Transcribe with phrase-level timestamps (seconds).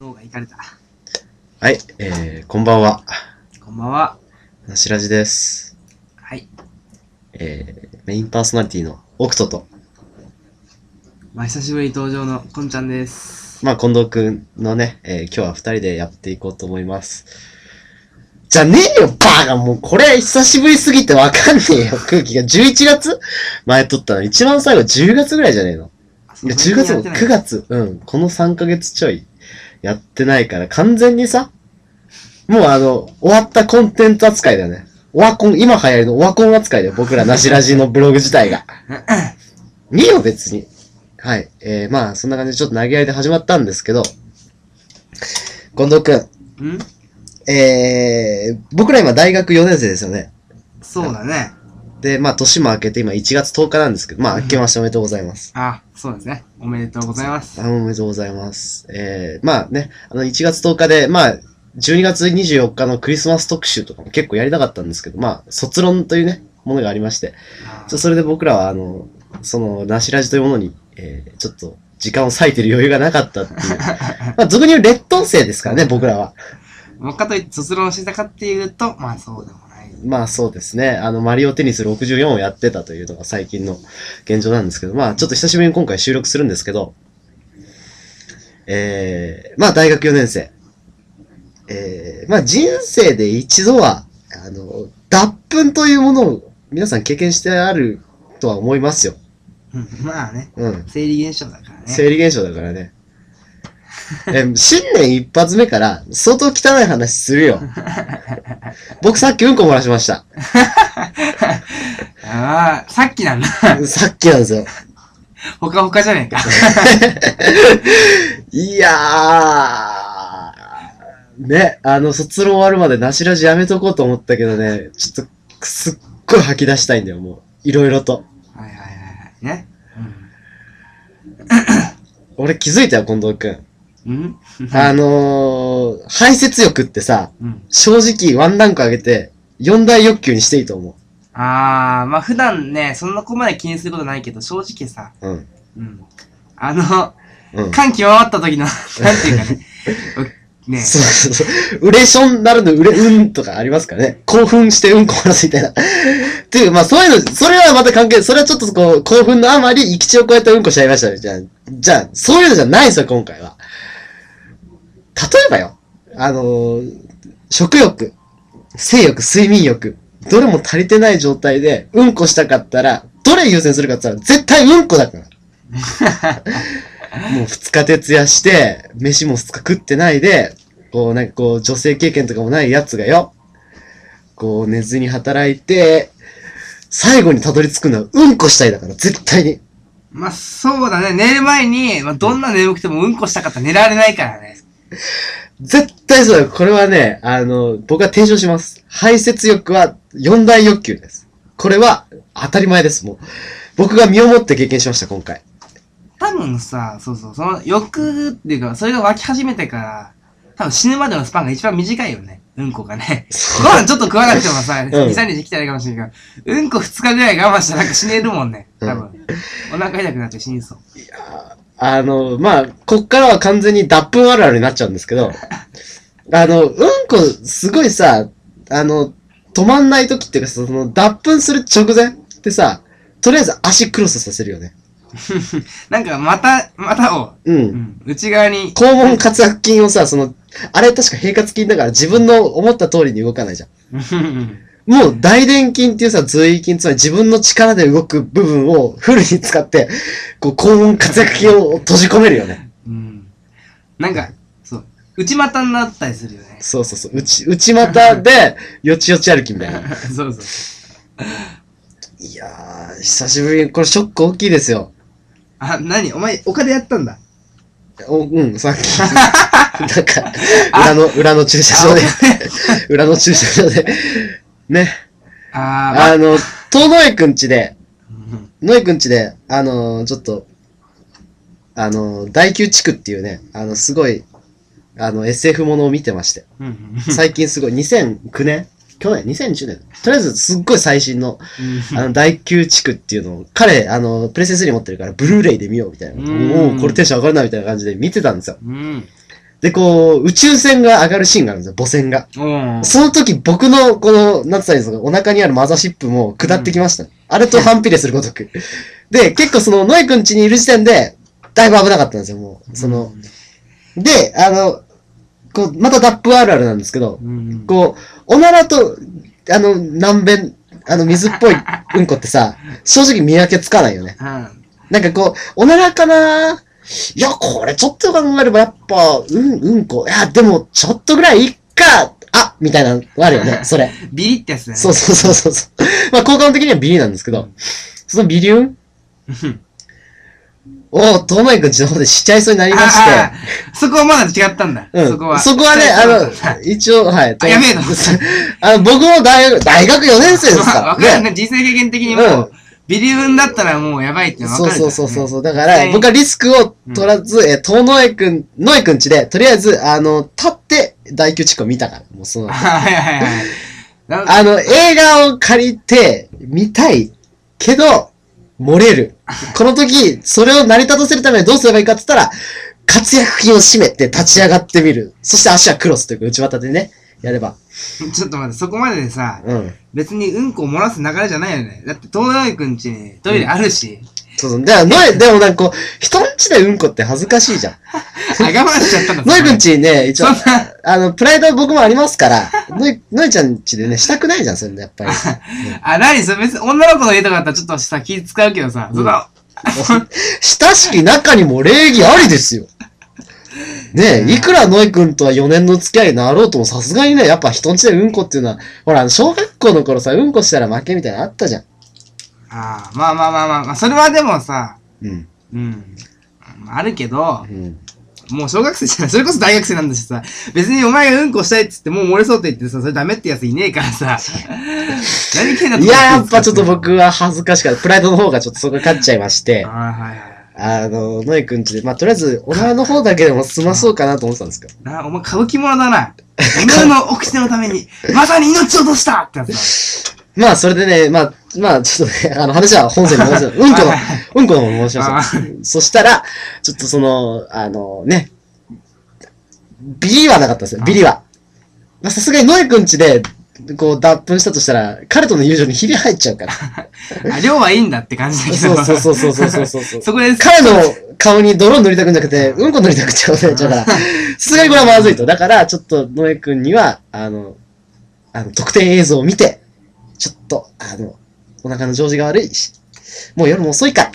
[0.00, 0.56] 脳がいかれた。
[1.58, 3.02] はい、えー、こんばんは。
[3.60, 4.16] こんばんは。
[4.68, 5.76] なしらじです。
[6.14, 6.48] はい。
[7.32, 9.66] えー、メインパーソナリティのオクトと、
[11.34, 13.64] まあ、久しぶりに登場のこんちゃんです。
[13.66, 17.26] まあ、近藤くんのね、えー、今日は二人でやっていこうと思います。
[18.50, 22.42] じゃねえよ、バーがもうこれ久しぶりすぎてわかんねえよ、空気が。
[22.42, 23.18] 11月？
[23.66, 24.22] 前撮ったの。
[24.22, 25.90] 一番最後10月ぐらいじゃねえの。
[26.44, 27.64] いや、10月も9月。
[27.68, 27.98] うん。
[27.98, 29.26] この3ヶ月ちょい
[29.82, 31.50] やってないから、完全にさ、
[32.46, 34.86] もうあの、終わったコンテンツ扱いだよね。
[35.12, 36.94] オワコン、今流行りのオワコン扱いだよ。
[36.96, 38.64] 僕らなしラジのブログ自体が。
[39.92, 40.66] いいよ、別に。
[41.18, 41.48] はい。
[41.60, 44.02] えー、まあ、そんな感じでちょっと投げ合いで始まったんですけど、
[45.76, 46.12] 近藤く
[46.62, 46.78] ん、ん？
[47.50, 50.32] えー、僕ら今大学4年生ですよね。
[50.82, 51.52] そうだね。
[52.00, 55.52] で、まあ、年も明けて今1月10日なんですけど、まあ、明けましておめでとうございます。
[55.54, 56.44] あ、そうですね。
[56.60, 57.60] おめでとうございます。
[57.60, 58.86] あおめでとうございます。
[58.90, 61.38] えー、まあね、あの、1月10日で、まあ、
[61.76, 67.34] 12月24日のクリスマス特集とかも結構やりたかったんですけど、まあ、卒論というね、ものがありまして、
[67.66, 69.08] あちょそれで僕らは、あの、
[69.42, 73.58] その、なしラジというものに、えー、ちょっと、時間を割いてる余裕がなかったっていう。
[74.38, 76.34] まあ、俗に言う劣等生ですからね、僕らは。
[76.98, 79.67] もうかといって卒論してたかっていうと、まあそうでも。
[80.04, 80.90] まあそうですね。
[80.90, 83.78] あの、マリオテニス64をやってたというのが最近の
[84.24, 86.94] 現状なんですけど、まあちょっと久しぶりに今回収録するんですけど、
[88.66, 90.50] えー、まあ大学4年生。
[91.68, 94.06] えー、まあ人生で一度は、
[94.44, 95.28] あの、脱
[95.64, 98.00] 粉というものを皆さん経験してある
[98.40, 99.14] とは思いますよ。
[99.74, 100.50] うんまあね。
[100.56, 100.84] うん。
[100.86, 101.82] 生理現象だからね。
[101.86, 102.92] 生理現象だからね。
[104.26, 107.60] え、新年一発目から相当汚い話するよ。
[109.02, 110.24] 僕さっきうんこ漏らしました。
[112.24, 113.48] ああ、さっきなんだ。
[113.86, 114.66] さっきなんですよ。
[115.60, 116.42] ほかほかじゃねえか。
[118.50, 125.32] いやー、ね、あの、卒論終わるまでなしラジやめとこうと思ったけどね、ちょっと、
[125.66, 125.94] すっ
[126.26, 127.68] ごい吐き出したいんだよ、もう。
[127.68, 128.24] いろいろと。
[128.54, 128.90] はいはいはいは
[129.42, 129.46] い。
[129.46, 129.68] ね。
[132.36, 133.67] 俺気づいたよ、近藤くん。
[134.08, 134.36] うん。
[134.60, 137.62] うんあのー、排泄欲ってさ、うん。
[137.68, 140.96] 正直ワンランク上げて、四大欲求にしていいと思
[141.34, 145.28] ああ、まあ普段ね、そんなこまで気にすることないけど、正直さ、う。
[145.28, 145.48] うん。
[145.76, 146.04] うん。
[146.56, 147.14] あの、
[147.52, 147.70] うん。
[147.70, 148.64] 感極まった時の、
[149.00, 149.58] なんていうかね。
[150.68, 151.44] ねそうそうそ
[151.76, 151.88] う。
[151.88, 154.20] ウレションなるのウレ、うんとかありますからね。
[154.26, 155.70] 興奮してうんこ漏らすみたいな。
[155.70, 155.72] っ
[156.50, 161.18] ていう、まあそういうの、それはまた関係、それはちょっとこう、興奮のあまり、生き地を超えたうんこしちゃいましたね。
[161.18, 163.56] じゃあ、じゃあ、そういうのじゃないんですよ、今回は。
[165.20, 165.78] 例えばよ、
[166.16, 167.08] あのー
[167.50, 168.12] 食欲、
[168.76, 169.96] 性欲、睡眠欲、
[170.30, 175.24] どれも足りてない状態で、うんこしたかったら、どれ優先するかって言ったら、絶対うんこだから。
[177.32, 180.54] もう二日徹夜して、飯も二日食ってないで、
[180.92, 183.32] こうなんかこう女性経験とかもないやつがよ、
[184.34, 186.10] こう寝ずに働いて、
[186.90, 189.60] 最後にたどり着くのはうんこしたいだから、絶対に。
[190.10, 191.12] まあ、そうだね。
[191.12, 194.58] 寝る前に、まあ、どんな眠くてもうんこしたかったら寝られないからね。
[195.60, 196.48] 絶対そう。
[196.48, 198.84] これはね、あの、僕は提唱します。
[198.88, 201.28] 排泄欲は四大欲求です。
[201.56, 203.18] これは当たり前です、もう。
[203.76, 205.42] 僕が身をもって経験しました、今回。
[206.18, 210.12] 多分さ、そうそう、その欲っていうか、それが湧き始めてから、
[210.56, 212.40] 多分死ぬまでのスパンが一番短いよね。
[212.56, 213.28] うんこがね。
[213.62, 216.10] ご飯ちょっと食わなくてもさ、2、 3日生きたらいいかもしれない
[216.44, 218.66] けど、うんこ2日ぐらい我慢したらなんか死ねるもんね。
[218.80, 219.10] 多分。
[219.72, 220.78] お腹痛くなっちゃう死にそう。
[221.78, 225.30] あの、まあ、こっからは完全に脱粉あるあるになっちゃうんですけど、
[226.32, 226.74] あの、うん
[227.08, 228.28] こ、すごいさ、
[228.70, 229.12] あの、
[229.54, 232.10] 止まんない時っていうか、その、脱粉する直前っ
[232.42, 232.82] てさ、
[233.20, 234.74] とりあえず足クロスさせるよね。
[235.88, 237.52] なんか、また、またを、う。
[237.52, 240.34] うんん、内側に、肛門括約筋をさ、その、
[240.72, 243.68] あれ確か平滑筋だから自分の思った通りに動かないじゃん。
[244.88, 249.86] もう大臀筋っていうさ、髄筋、つまり自分の力で動く部分をフルに使って、
[250.40, 252.70] こう、肛門括約筋を閉じ込めるよね。
[252.86, 253.26] うん。
[253.98, 254.30] なんか、
[254.64, 254.84] そう、
[255.18, 256.56] 内股になったりするよね。
[256.60, 257.12] そうそうそう。
[257.14, 259.94] 内、内股で、よちよち歩きみたいな。
[260.08, 260.42] そうそう。
[262.20, 264.92] いやー、久しぶりに、これショック大きいですよ。
[265.58, 266.14] あ、何？
[266.14, 267.18] お前、丘でやったんだ？
[268.06, 268.78] おうん、さっき。
[268.98, 270.32] なんか、
[270.72, 272.00] 裏の、裏の駐車場で、
[272.88, 273.84] 裏の駐車場で、
[274.68, 274.88] ね。
[275.52, 276.36] ああの、
[276.70, 277.76] 遠野江くんちで、
[278.10, 280.46] うん野江くんちで、あのーちょっと、
[281.74, 284.24] あのー大宮地区っていうね、あの、すごい、
[284.98, 286.44] あの、SF ものを見てまして。
[286.60, 288.66] うん最近すごい、2009年？
[288.98, 289.80] 去年 ?2010 年？
[290.02, 291.38] とりあえずすっごい最新の、
[291.96, 296.22] あの、大宮地区っていうのを、彼、あの、プレステ3持ってるから、ブルーレイで見ようみたいな。
[296.22, 298.58] うんおおこれテンション上がるなみたいな感じで見てたんですよ。
[299.62, 299.68] うん。
[299.68, 302.28] で、こう、宇宙船が上がるシーンがあるんですよ、母船が。
[302.36, 307.06] おーその時、僕の、この、なんつったらいいんですか、お腹にあるマザーシップも下ってきました。
[307.28, 308.50] あれと反比例するごとく。
[309.10, 311.16] で、結構その、ノイ君家にいる時点で、
[311.54, 312.76] だいぶ危なかったんですよ、もう。
[312.76, 313.12] その、
[313.96, 314.82] で、あの、
[315.52, 317.96] こう、またダップあるあるなんですけど、うん、こ
[318.28, 318.96] う、おならと、
[319.50, 320.54] あの、軟便、
[320.86, 321.54] あの、水っぽい
[321.96, 324.16] うんこってさ、正直見分けつかないよね。
[324.20, 324.26] うん。
[324.90, 326.62] なんかこう、おならかな
[327.14, 330.06] いや、これちょっと考えればやっぱ、うん、うんこ。
[330.06, 333.90] いや、でも、ちょっとぐらいいっか、あみたいなのあるよね、 それ。
[334.12, 334.78] ビリってやつだね。
[334.78, 335.84] そうそうそうそうそう。
[336.12, 337.48] まあ、効果音的にはビリなんですけど、
[338.06, 338.76] そのビリュン？
[339.28, 339.60] うん
[340.90, 343.30] を、トーマイ君ちの方でしちゃいそうになりまして、
[343.74, 344.88] そこはまだ違ったんだ。
[344.90, 345.08] うん。
[345.08, 345.38] そこは。
[345.38, 347.36] そこはね、あの、一応、はい。
[347.38, 347.80] あやべえと
[348.62, 350.98] あの、僕も大学、大学4年生ですか わら。
[350.98, 351.06] ね。
[351.06, 351.32] かるね。
[351.34, 352.52] 人生経験的にもうんう、
[352.88, 354.90] ビリウンだったらもうやばいってわかそうるからね。
[354.90, 355.42] そうそうそうそう。
[355.42, 362.02] だから、うん僕はリスクを取らず、えー、遠野江くん、野江くんちで、とりあえず、あの、立って、大宮地区を見たから。
[362.14, 363.46] もうその、はいはいはい。
[364.08, 367.12] な あの、映画を借りて、見たい。
[367.58, 368.10] けど、
[368.58, 369.16] 漏れる。
[369.54, 372.30] この時、それを成り立たせるためにどうすればいいかって言ったら、
[372.86, 375.12] 活躍筋を締めて立ち上がってみる。
[375.22, 376.90] そして足はクロスというか内股でね、
[377.22, 377.54] やれば。
[378.12, 379.74] ちょっと待って、そこまででさ、うん。
[379.94, 381.82] 別にうんこを漏らす流れじゃないよね。
[381.86, 384.00] だって、東大くんちにトイレあるし、
[384.38, 384.62] そうそう。
[384.62, 387.72] でも、ノエ、でもなんかこう、人んちでうんこって恥ずかしいじゃん。
[387.92, 389.22] あ、我慢しちゃったんだ。
[389.26, 390.26] ノエくんちね、一応
[390.84, 395.10] あの、プライドは僕もありますから、ノエ、ノエちゃんちでね、したくないじゃん、それね、やっぱり。
[395.82, 399.26] あ、なにそれ別に女の子の家とかだったらちょっとさ、気使うけどさ、その、
[400.40, 402.66] 親しき中にも礼儀ありですよ。
[403.94, 411.62] ねえ、いくらノイ君とは4年の付き合いになろうともさすがにね、やっぱ人んちでうんこっていうのは、ほら、小学校の頃さ、うんこしたら負けみたいなのあったじゃん。
[412.50, 415.28] ああ、まあまあまあまあ、まあ、それはでもさ、うん。
[415.54, 415.84] うん。
[416.68, 417.78] あるけどう、ん。
[418.30, 420.22] もう小学生じゃない、それこそ大学生なんだしさ、
[420.52, 424.18] 別にお前がうんこしたいっつってもう漏れそうって言ってさ、それダメってやついねえからさ、
[425.36, 427.80] 何けんないや、やっぱちょっと僕は恥ずかしかった。
[427.80, 430.37] プライドの方がちょっとそこが勝っちゃいましてあ、あ、はいはい。
[430.60, 434.90] あの、ノイ君ちで、まあ、とりあえず、おならの方だけでも済まそうかなと思ってたんですけど。
[434.90, 436.14] な、お前歌舞伎者だな。
[436.64, 440.42] お前の掟のために、まさに命を落としたってやつだ。
[440.42, 443.46] まあ、それでね、まあ、まあ、ちょっとね、あの、話は本線に戻す。
[443.46, 443.98] うんこのはい、
[444.34, 445.64] うんこの方しまあした。
[445.64, 446.24] そしたら、
[446.62, 448.32] ちょっとその、あの、ね、
[449.80, 451.22] ビリはなかったんですよ、ビリは。
[452.02, 453.22] まあ、さすがにノエくんちで、
[453.76, 456.52] こう、脱粉したとしたら、彼との友情にひび入っちゃうから。
[457.34, 458.56] あ、量はいいんだって感じだけど。
[458.84, 460.12] そうそうそうそうそうそうそ。
[460.12, 463.54] こで彼の顔に泥塗りたくなくて、うんこ塗りたくちゃうね。
[463.54, 463.96] だから、 さ
[464.38, 465.26] すがにこれはまずいと。
[465.26, 467.56] だから、ちょっと、ノエ君には、あの、
[468.32, 469.60] あの、特典映像を見て、
[470.18, 471.16] ちょっと、あの、
[471.64, 472.72] お腹の調子が悪いし、
[473.34, 474.12] もう夜も遅いから、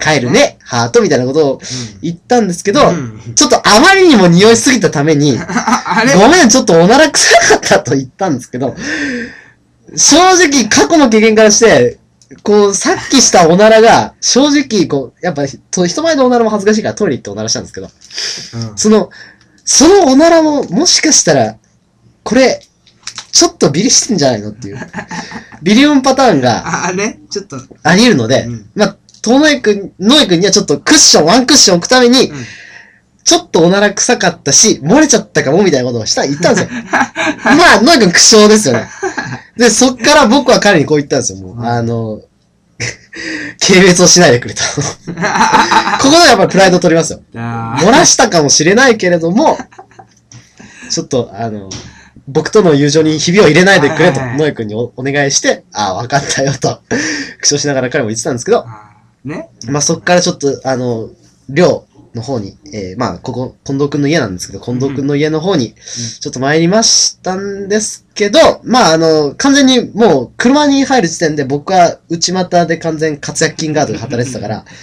[0.00, 1.60] 帰るね、ハートみたいなことを
[2.02, 3.34] 言ったんですけど、うん。
[3.34, 5.38] ちょっとあまりにも匂いすぎたために、
[6.16, 8.74] ごめん、ちょっとおなら臭かったと言ったんですけど、
[9.96, 11.98] 正直過去の経験からして、
[12.42, 17.90] こう、さっきしたおならが、正直、こう、やっぱ、と人前のおならも恥ずかしいからトイレ行っておならしたんですけど、
[18.70, 18.78] うん。
[18.78, 19.10] その、
[19.64, 21.56] そのおならも、もしかしたら、
[22.22, 22.60] これ、
[23.30, 24.78] ちょっとビリしてんじゃないのっていう。
[25.62, 27.18] ビリオンパターンがあ、あれ？
[27.30, 28.70] ちょっと、あり得るので、うん。
[28.74, 32.36] まあ、とのえくん、のえくんにはちょっとクッション、ワンクッション置くために、うん
[33.24, 36.82] ちょっとおなら臭かったし、漏れちゃったかもみたいなことをした、言ったんですよ。
[37.42, 38.86] まあ、のえくん苦笑ですよね。
[39.56, 41.56] で、そっから僕は彼にこう言ったんですよ、もう。
[41.56, 42.20] うんあの、
[43.66, 44.60] 軽蔑をしないでくれと。
[44.76, 44.82] こ
[46.02, 47.22] こでやっぱりプライドを取りますよ。
[47.34, 49.56] あ漏らしたかもしれないけれども、
[50.90, 51.70] ちょっと、あの、
[52.28, 56.82] 僕との友情にひびを入れないでくれと、ノエ君におお願いして、ああ、わかったよと、
[57.40, 58.93] 苦笑しながら彼も言ってたんですけど、あ
[59.24, 61.10] ねまあそっからちょっと、あの、
[61.48, 74.64] 寮の方に、えー、まあここ、近藤くんの家なんですけど、近藤くんの家の方に、ちょっと参りましたんですけど、まああの、完全にもう車に入る時点で僕は内股で完全活躍金ガードで働いてたから、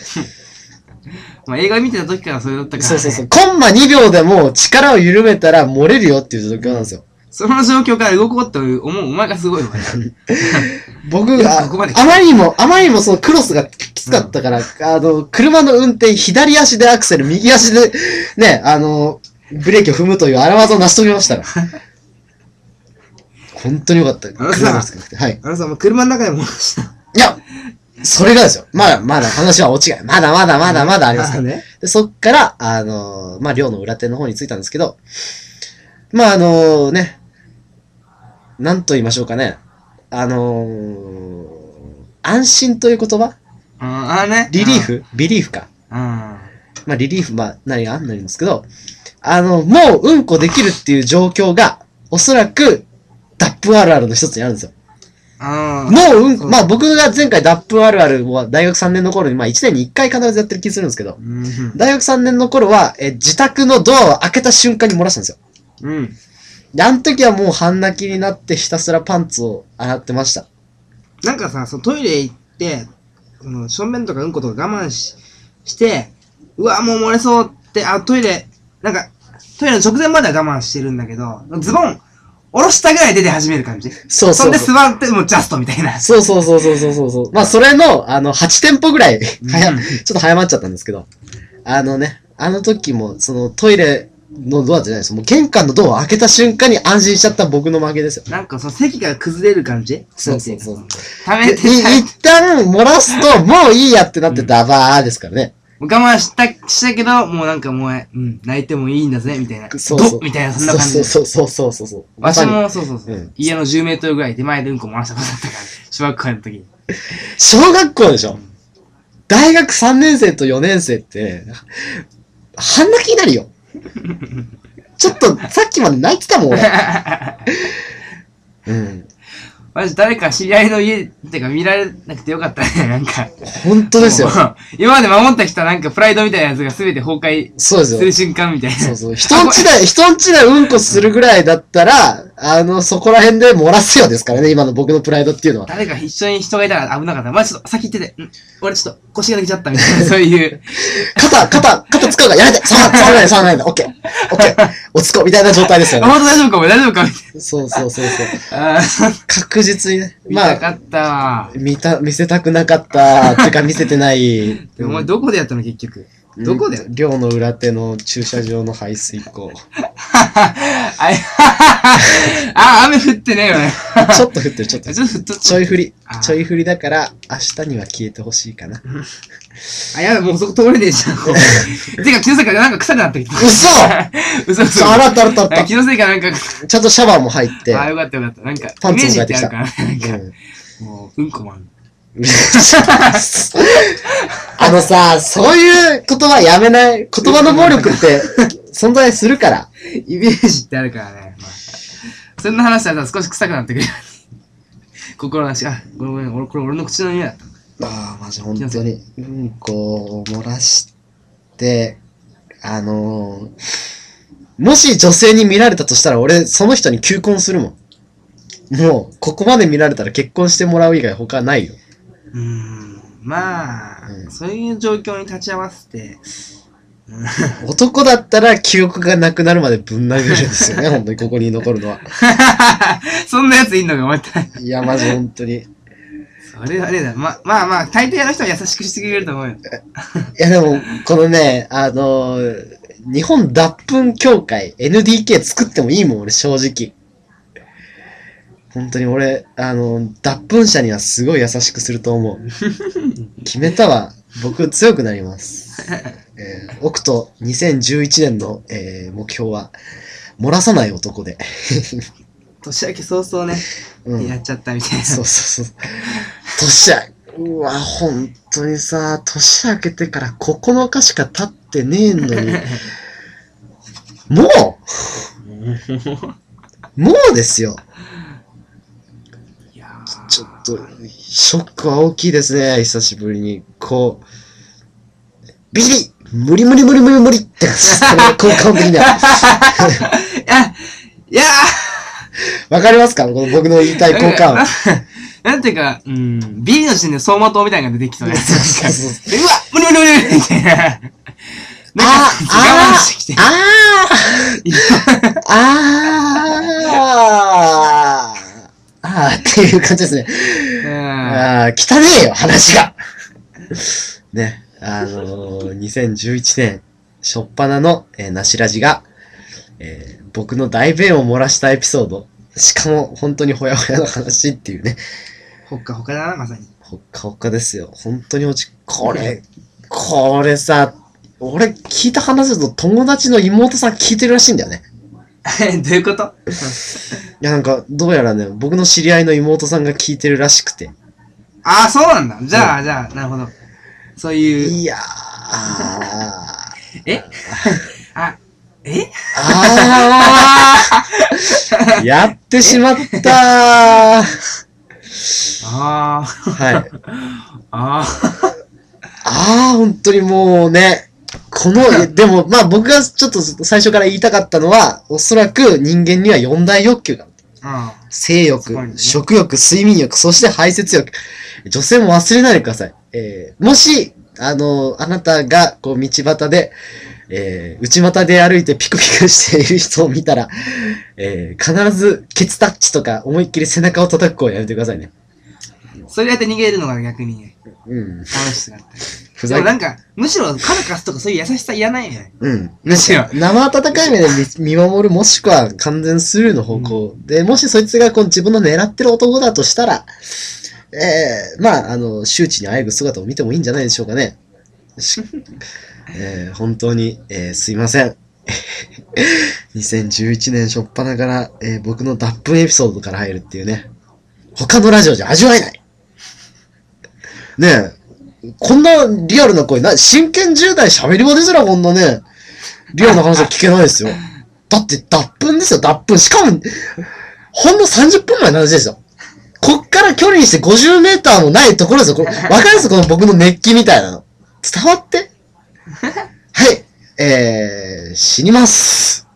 [1.48, 2.88] まあ、映画見てた時からそれだったから、ね。
[2.90, 3.28] そうそうそう。
[3.28, 7.04] コンマ2秒でも力を緩めたら漏れるよっていう状況なんですよ。
[7.32, 10.14] その状況から動こうって思う、お前がすごいわね。
[11.10, 17.94] 僕があまりにも、あまりにもそのクロスがきつかったから、あの、車の運転、左足でアクセル、右足で、
[18.36, 19.22] ね、あの、
[19.54, 21.68] ブレーキを踏むという荒技を成し遂げましたから。
[23.64, 24.28] 本当によかった。
[24.28, 24.84] あのさ。
[25.18, 25.40] はい。
[25.42, 26.82] あのさ、もう車の中でもした。
[26.82, 26.86] い
[27.16, 27.38] や、
[28.04, 28.66] それがですよ。
[28.74, 31.44] まだ、まだ話は落ちが、まだまだまだまだありますから。
[31.44, 31.64] ね。
[31.80, 34.98] で、そっから、あのまあ、寮の裏手の方に着いたんですけど、
[36.12, 37.21] まあ、あのね、
[38.62, 39.58] なんと言いましょうかね。
[40.10, 41.62] あのー
[42.24, 43.36] 安心という言葉？
[43.82, 44.50] うん、あれね。
[44.52, 45.04] リリーフ？
[45.16, 45.68] ビリーフか。
[45.90, 45.98] うん。
[45.98, 48.64] まあ、リリーフ、まあ、何があんのんですけど、
[49.22, 52.86] あの、もううんこできるっていう状況が、おそらく、
[53.38, 54.72] ダップあるあるの一つにあるんですよ。
[55.40, 61.44] もううんまあ僕が前回ダップあるあるは大学3年の頃に、まあ1年に1回必ずやってる気するんですけど、うん。
[61.76, 65.38] 大学3年の頃は、え、自宅のドアを開けた瞬間に漏らしたんですよ。
[65.82, 66.16] うん。
[66.74, 70.48] で、あの時はもう半泣きになってひたすらパンツを洗ってました。
[71.24, 72.88] なんかさ、そのトイレ行って、
[73.42, 75.16] その、正面とかうんことか我慢し、
[75.64, 76.10] して、
[76.58, 78.48] うわ、もう漏れそうって、あ、トイレ、
[78.82, 79.10] なんか、
[79.60, 82.00] トイレの直前までは我慢してるんだけど、ズボン、
[82.52, 83.90] 下ろしたぐらい出て始める感じ。
[83.92, 86.00] そうそうそんで座って、もうジャストみたいな。
[86.00, 87.32] そうそうそうそうそうそうそう。
[87.32, 91.06] まあ、それの、あの、8店舗ぐらい、早、うんちょっと早まっちゃったんですけど、
[91.64, 95.14] あのね、あの時も、そのトイレのドアじゃないです。
[95.14, 98.26] もう玄関のドアを開けた瞬間に安心しちゃった僕の負けですよ。
[98.30, 100.06] なんかその席が崩れる感じ？
[100.16, 100.78] そうそうそう
[101.26, 105.54] ためでて、い一旦漏らすと、もういいやってなってダバーですからね。
[105.80, 109.68] 我慢した、したけど、もうなんかもう、うん、泣いてもいいんだぜ、みたいな。
[109.80, 111.04] そうそうみたいな、そんな感じで。
[111.04, 112.22] そうそうそうそうそうそう。
[112.22, 115.60] わしも、そうそうそう、うん家の10メートルぐらい手前でうんこ漏らしたことだったから、
[115.90, 116.66] 小学校の時に。
[117.38, 118.38] 小学校でしょ？
[119.28, 121.46] 大学3年生と4年生って、
[122.56, 123.50] 半泣きになるよ。
[124.98, 126.62] ちょっと、さっきまで泣いてたもん、俺。
[128.68, 129.06] うん。
[129.74, 133.30] マジ誰か知り合いの家ってか見られなくてよかったね、なんか。
[133.64, 134.30] 本当ですよ
[134.78, 138.12] 今まで守ってきたなんかプライドみたいなやつが全て崩壊する。
[138.12, 138.78] 瞬間みたいな。
[138.78, 139.16] そうそう。
[139.16, 145.68] 人んちで、人んちでうんこするぐらいだったら、あの、そこら辺で漏らすよですからね、今の僕のプライドっていうのは。
[145.68, 147.32] 誰か一緒に人がいたら危なかった。
[147.32, 148.32] まあちょっと先行ってて、うん、
[148.62, 150.60] 俺ちょっと腰が抜けちゃったみたいな、 そういう。
[151.16, 153.88] 肩、肩、肩使うからやめて触らないで触らないでオッケー
[154.32, 156.14] オッケー 落ち着こうみたいな状態ですよあ、ね。
[156.14, 159.14] 本当大丈夫かも大丈夫かみたいそうそうそうそう。
[159.28, 160.18] 確実にね。
[160.28, 161.52] 見まあ、たかったわ。
[161.54, 163.36] 見た、見せたくなかった。
[163.36, 164.68] てか見せてない。
[164.82, 166.08] お前どこでやったの結局？
[166.38, 169.52] どこでうん寮の裏手の駐車場の排水溝。
[169.76, 171.10] あ、
[172.56, 173.74] あ、雨降ってねえよね。
[174.16, 174.94] ちょっと降ってる、ちょっと。
[174.94, 176.20] ちょっと、ちょっと、ちょい降りあ。
[176.20, 178.82] ちょい降りだから、明日には消えてほしいかな。
[179.98, 181.18] あ、やばい、もうそこ通れねえじゃん。
[182.04, 183.38] てか、気のせいかなんか臭くなってきた。
[183.38, 183.68] 嘘
[184.48, 184.92] 嘘嘘。
[184.92, 186.68] あらったあらった気のせいかなんか、た。
[186.68, 187.76] ちゃんとシャワーも入って。
[187.76, 188.42] あ、よかったよかった。
[188.42, 189.50] なんか、パンツもイメージってきた
[190.84, 191.68] もう、うんこマン。
[194.64, 197.10] あのさ、そういう言葉やめない。
[197.10, 198.22] 言葉の暴力って
[198.72, 199.70] 存在するから。
[200.08, 201.36] イメージってあるからね。
[201.40, 203.86] まあ、そんな話したら少し臭くなってくる。
[205.18, 207.36] 心なし、あ、ごめんごめん、俺、これ俺の口の匂いだっ
[207.80, 207.88] た。
[207.88, 209.02] ああ、マジ本当に。
[209.18, 210.94] うんこを漏らし
[211.58, 211.98] て、
[212.62, 214.02] あのー
[214.62, 217.76] もし女性に見られたとしたら俺、その人に求婚するも
[218.70, 218.76] ん。
[218.78, 221.74] もう、ここまで見られたら結婚してもらう以外他ないよ。
[222.34, 222.81] うーん、
[223.22, 226.18] まあ、うんそういう状況に立ち会わせて、
[227.68, 232.00] 男だったら記憶がなくなるまでぶん殴るんですよね、 本当にここに残るのは。
[233.28, 234.40] そんなやついんのか、また。
[234.60, 235.56] いや、マジ本当に。
[235.56, 235.68] い
[236.52, 237.14] それはあれだ。
[237.16, 239.56] ま、まあまあ、大抵の人は優しくしてくれると思うよ。
[240.38, 246.94] や、でも、このね、あのー日本脱粉協会 NDK 作ってもいいもん、俺正直。
[248.74, 252.40] 本当に俺、あの、脱粉者にはすごい優しくすると思う。
[253.44, 254.14] 決めたわ。
[254.44, 255.84] 僕強くなります。
[256.38, 259.72] えー、オクト2011年の、えー目標は、
[260.40, 261.38] 漏らさない男で。
[262.64, 263.60] 年明け早々ね、
[264.06, 264.28] うん。
[264.28, 265.06] やっちゃったみたいな。
[265.06, 265.76] そうそうそう。
[266.60, 266.96] 年明
[267.38, 272.52] うわ、本当にさ、年明けてから9日しか経ってねえのに、
[274.30, 274.78] も
[276.98, 277.76] うもうですよ。
[280.32, 283.64] ちょっと、ショックは大きいですね、久しぶりに。
[283.80, 284.26] こう、
[285.74, 289.04] ビリ無理無理無理無理無理って感じですかね、効果音的には。
[289.04, 290.74] いや、
[291.30, 291.44] いや
[292.70, 293.26] わかりますか？
[293.26, 294.56] この僕の言いたい効果音。
[294.56, 294.66] な
[295.52, 298.48] なんていうか、うん、ビリの時点で走馬灯みたいなのが出てきそうなやつ。
[298.56, 299.08] そ
[299.38, 300.72] うわ無理無理無理みたいな。
[300.72, 301.02] なんか
[301.94, 303.36] あ我慢してきて。
[303.38, 303.44] あ
[305.48, 305.60] ああ
[306.88, 307.02] あ
[308.30, 308.51] ああ
[309.04, 310.26] っていう感じですね。
[310.86, 310.92] うん
[311.34, 312.94] ああ、汚ねえよ、話が。
[314.34, 316.82] ね、あのー、2011年、
[317.22, 319.04] しょっぱなの、えー、なしラジが、
[319.80, 324.96] えー僕の大便を漏らしたエピソード、しかも本当にほやほやの話っていうね、
[325.68, 326.68] ほっかほかだな、まさに。
[326.80, 327.92] ほっかほっかですよ。
[327.94, 329.42] 本当に落ち、これ、
[329.90, 330.94] これさ、
[331.40, 334.84] 俺聞いた話だと友達の妹さん聞いてるらしいんだよね。
[335.44, 335.50] ど
[335.92, 336.34] ういうこと？
[336.48, 336.52] い
[337.46, 340.92] や、なんか、どうやらね、僕の知り合いの妹さんが聞いてるらしくて。
[341.64, 342.38] ああ、そうなんだ。
[342.42, 343.48] じゃあ、じゃあ、なるほど。
[344.16, 345.00] そういう、いやー、
[347.06, 347.24] え？
[348.14, 348.36] あ、
[348.84, 349.08] え？
[349.38, 352.04] あー。
[352.06, 353.34] やってしまったー。
[353.34, 354.24] あ
[355.66, 356.76] あ、はい。
[357.72, 358.06] ああ、
[359.24, 361.10] ああ、本当にもうね、
[361.50, 367.34] この、えでも、まあ僕がちょっと最初から言いたかったのは、おそらく人間には四大欲求がある。
[367.64, 367.92] うん。
[368.10, 371.12] 性欲ね、食欲、睡眠欲、そして排泄欲。
[371.66, 372.94] 女性も忘れないでください。
[373.14, 376.72] えー、もし、あの、あなたが、こう、道端で、
[377.30, 380.50] えー、内股で歩いてピクピクしている人を見たら、
[381.16, 385.12] えー、必ず、ケツタッチとか思いっきり背中を叩く子をやめてくださいね。
[386.08, 387.56] それやって逃げるのが逆にね、
[387.88, 388.18] うん。
[388.18, 389.31] 楽しさがあったり。
[389.42, 392.32] ふざけでもなんか、むしろカラカスとかそういう優しさいらないよね。
[392.40, 392.72] うん。
[392.84, 393.28] むしろ。
[393.34, 394.28] 生温かい目で
[394.60, 400.06] 見見守るもしくは完全スルーの方向、で、もしそいつがこう自分の狙ってる男だとしたら、
[400.94, 404.38] えー、まあ、あの、周知にあえぐ姿を見てもいいんじゃないでしょうかね。
[405.00, 405.24] し
[406.16, 408.16] えー、本当に、えー、すいません。
[409.74, 413.90] 2011年初っ端から、えー僕の脱粉エピソードから入るっていうね。
[414.54, 415.82] 他のラジオじゃ味わえない。
[417.58, 418.01] ねえ、
[418.60, 422.22] こんなリアルな声、な、真剣10代喋り場ですらこんなね、
[422.94, 424.10] リアルな話は聞けないですよ。
[424.68, 426.18] だって脱粉ですよ、脱粉。
[426.18, 426.60] しかも、
[427.52, 428.98] ほんの30分前の話ですよ。
[429.62, 432.16] こっから距離にして50メーターもないところですよ。
[432.16, 432.90] これわかります？
[432.90, 434.24] この僕の熱気みたいなの。
[434.64, 435.30] 伝わって？
[436.54, 436.84] はい。
[437.20, 439.28] えー、死にます。